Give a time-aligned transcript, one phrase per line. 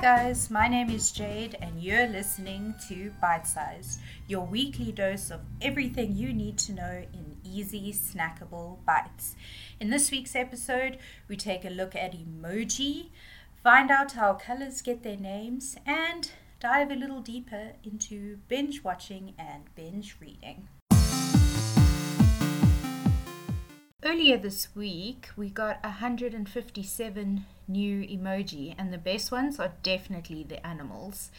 [0.00, 3.98] guys, my name is Jade, and you're listening to Bite Size,
[4.28, 9.36] your weekly dose of everything you need to know in easy, snackable bites.
[9.78, 10.96] In this week's episode,
[11.28, 13.10] we take a look at emoji,
[13.62, 16.30] find out how colors get their names, and
[16.60, 20.66] dive a little deeper into binge watching and binge reading.
[24.10, 30.66] Earlier this week, we got 157 new emoji, and the best ones are definitely the
[30.66, 31.30] animals.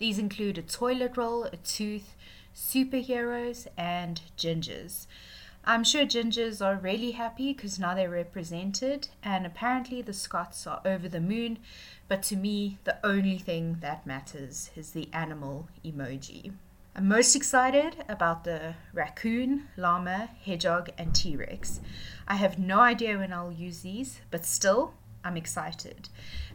[0.00, 2.16] These include a toilet roll, a tooth,
[2.52, 5.06] superheroes, and gingers.
[5.64, 10.80] I'm sure gingers are really happy because now they're represented, and apparently the Scots are
[10.84, 11.60] over the moon.
[12.08, 16.54] But to me, the only thing that matters is the animal emoji.
[16.98, 21.78] I'm most excited about the raccoon, llama, hedgehog, and T Rex.
[22.26, 26.08] I have no idea when I'll use these, but still, I'm excited.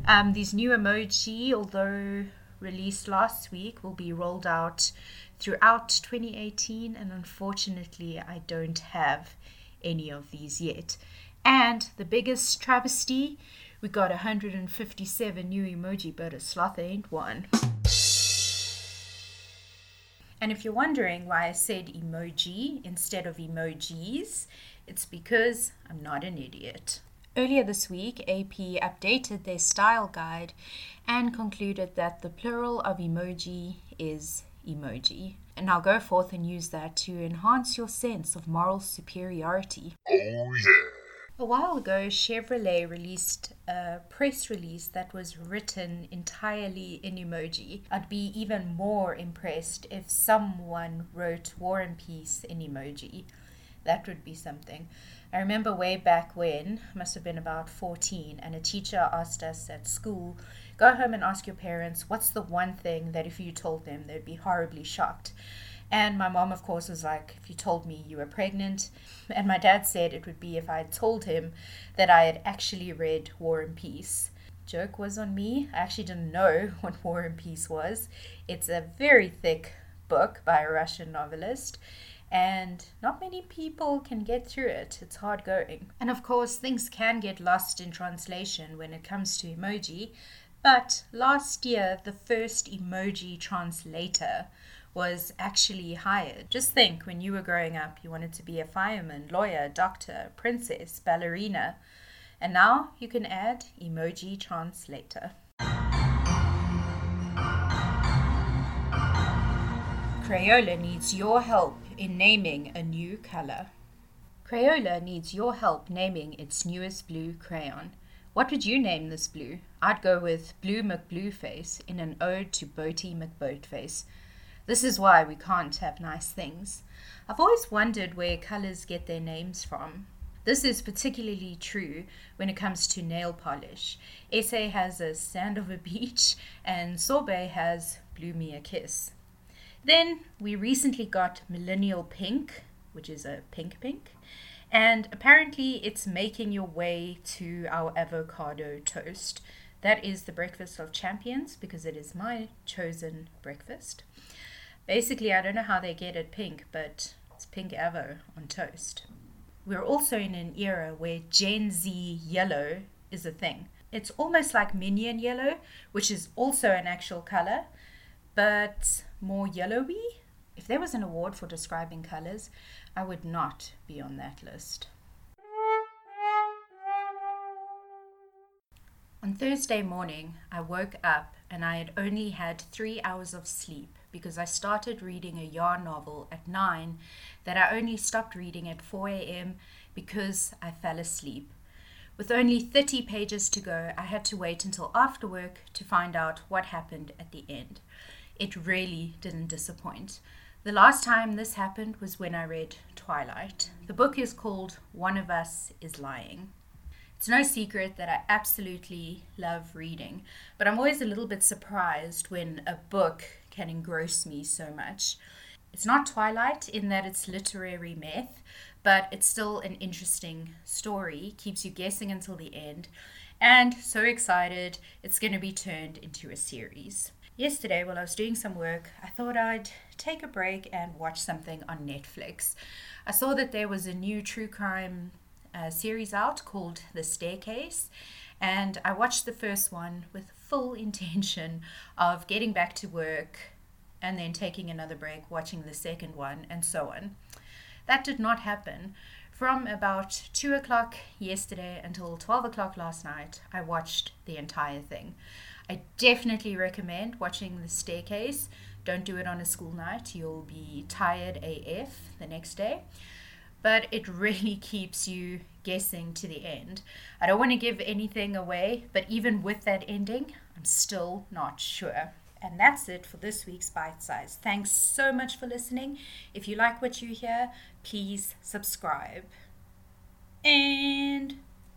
[0.08, 2.26] Um, these new emoji, although
[2.60, 4.92] released last week, will be rolled out
[5.38, 9.36] throughout 2018, and unfortunately, I don't have
[9.84, 10.98] any of these yet.
[11.46, 13.38] And the biggest travesty,
[13.80, 17.46] we got 157 new emoji, but a sloth ain't one.
[20.42, 24.48] And if you're wondering why I said emoji instead of emojis,
[24.88, 27.02] it's because I'm not an idiot.
[27.38, 30.54] Earlier this week, AP updated their style guide
[31.08, 35.36] and concluded that the plural of emoji is emoji.
[35.56, 39.94] And now go forth and use that to enhance your sense of moral superiority.
[40.10, 41.01] Oh, yeah.
[41.40, 47.82] A while ago, Chevrolet released a press release that was written entirely in emoji.
[47.90, 53.24] I'd be even more impressed if someone wrote War and Peace in emoji.
[53.86, 54.88] That would be something.
[55.34, 59.70] I remember way back when, must have been about 14, and a teacher asked us
[59.70, 60.38] at school
[60.78, 64.04] go home and ask your parents what's the one thing that if you told them
[64.08, 65.32] they'd be horribly shocked.
[65.92, 68.90] And my mom, of course, was like, if you told me you were pregnant.
[69.30, 71.52] And my dad said it would be if I had told him
[71.98, 74.32] that I had actually read War and Peace.
[74.66, 75.70] Joke was on me.
[75.74, 78.08] I actually didn't know what War and Peace was.
[78.48, 79.74] It's a very thick
[80.08, 81.78] book by a Russian novelist.
[82.32, 85.00] And not many people can get through it.
[85.02, 85.92] It's hard going.
[86.00, 90.12] And of course, things can get lost in translation when it comes to emoji.
[90.64, 94.48] But last year, the first emoji translator
[94.94, 96.50] was actually hired.
[96.50, 100.32] Just think when you were growing up, you wanted to be a fireman, lawyer, doctor,
[100.36, 101.76] princess, ballerina.
[102.40, 105.32] And now you can add emoji translator.
[110.26, 113.68] Crayola needs your help in naming a new color.
[114.48, 117.92] Crayola needs your help naming its newest blue crayon.
[118.34, 119.60] What would you name this blue?
[119.82, 124.04] I'd go with Blue McBlueface in an ode to Boaty McBoatface.
[124.66, 126.84] This is why we can't have nice things.
[127.28, 130.08] I've always wondered where colors get their names from.
[130.44, 132.06] This is particularly true
[132.36, 134.00] when it comes to nail polish.
[134.32, 136.36] Essie has a sand of a beach,
[136.66, 139.12] and Sorbet has Blew Me a Kiss.
[139.84, 142.64] Then we recently got Millennial Pink,
[142.94, 144.16] which is a pink pink,
[144.72, 149.42] and apparently it's making your way to our avocado toast.
[149.82, 154.04] That is the breakfast of champions because it is my chosen breakfast.
[154.88, 159.04] Basically, I don't know how they get it pink, but it's pink avo on toast.
[159.66, 163.70] We're also in an era where Gen Z yellow is a thing.
[163.92, 165.56] It's almost like minion yellow,
[165.92, 167.66] which is also an actual color,
[168.36, 170.22] but more yellowy.
[170.56, 172.50] If there was an award for describing colors,
[172.96, 174.88] I would not be on that list.
[179.24, 183.96] On Thursday morning, I woke up and I had only had three hours of sleep
[184.12, 186.98] because I started reading a YA novel at 9
[187.44, 189.58] that I only stopped reading at 4 a.m.
[189.94, 191.54] because I fell asleep.
[192.18, 196.16] With only 30 pages to go, I had to wait until after work to find
[196.16, 197.80] out what happened at the end.
[198.40, 200.20] It really didn't disappoint.
[200.64, 203.70] The last time this happened was when I read Twilight.
[203.86, 206.50] The book is called One of Us is Lying.
[207.22, 210.24] It's no secret that I absolutely love reading,
[210.58, 215.18] but I'm always a little bit surprised when a book can engross me so much.
[215.72, 218.42] It's not Twilight in that it's literary myth,
[218.82, 222.88] but it's still an interesting story, keeps you guessing until the end,
[223.40, 227.12] and so excited it's going to be turned into a series.
[227.38, 231.22] Yesterday, while I was doing some work, I thought I'd take a break and watch
[231.22, 232.56] something on Netflix.
[233.06, 235.12] I saw that there was a new true crime
[235.54, 237.90] uh, series out called The Staircase,
[238.40, 241.62] and I watched the first one with full intention
[241.98, 243.40] of getting back to work
[244.02, 247.16] and then taking another break, watching the second one, and so on.
[247.88, 248.96] That did not happen.
[249.32, 255.16] From about 2 o'clock yesterday until 12 o'clock last night, I watched the entire thing.
[255.70, 258.50] I definitely recommend watching The Staircase.
[258.86, 262.82] Don't do it on a school night, you'll be tired AF the next day.
[263.62, 266.82] But it really keeps you guessing to the end.
[267.20, 271.60] I don't want to give anything away, but even with that ending, I'm still not
[271.60, 272.14] sure.
[272.42, 274.40] And that's it for this week's Bite Size.
[274.42, 276.00] Thanks so much for listening.
[276.34, 277.52] If you like what you hear,
[277.84, 279.26] please subscribe.
[280.44, 281.36] And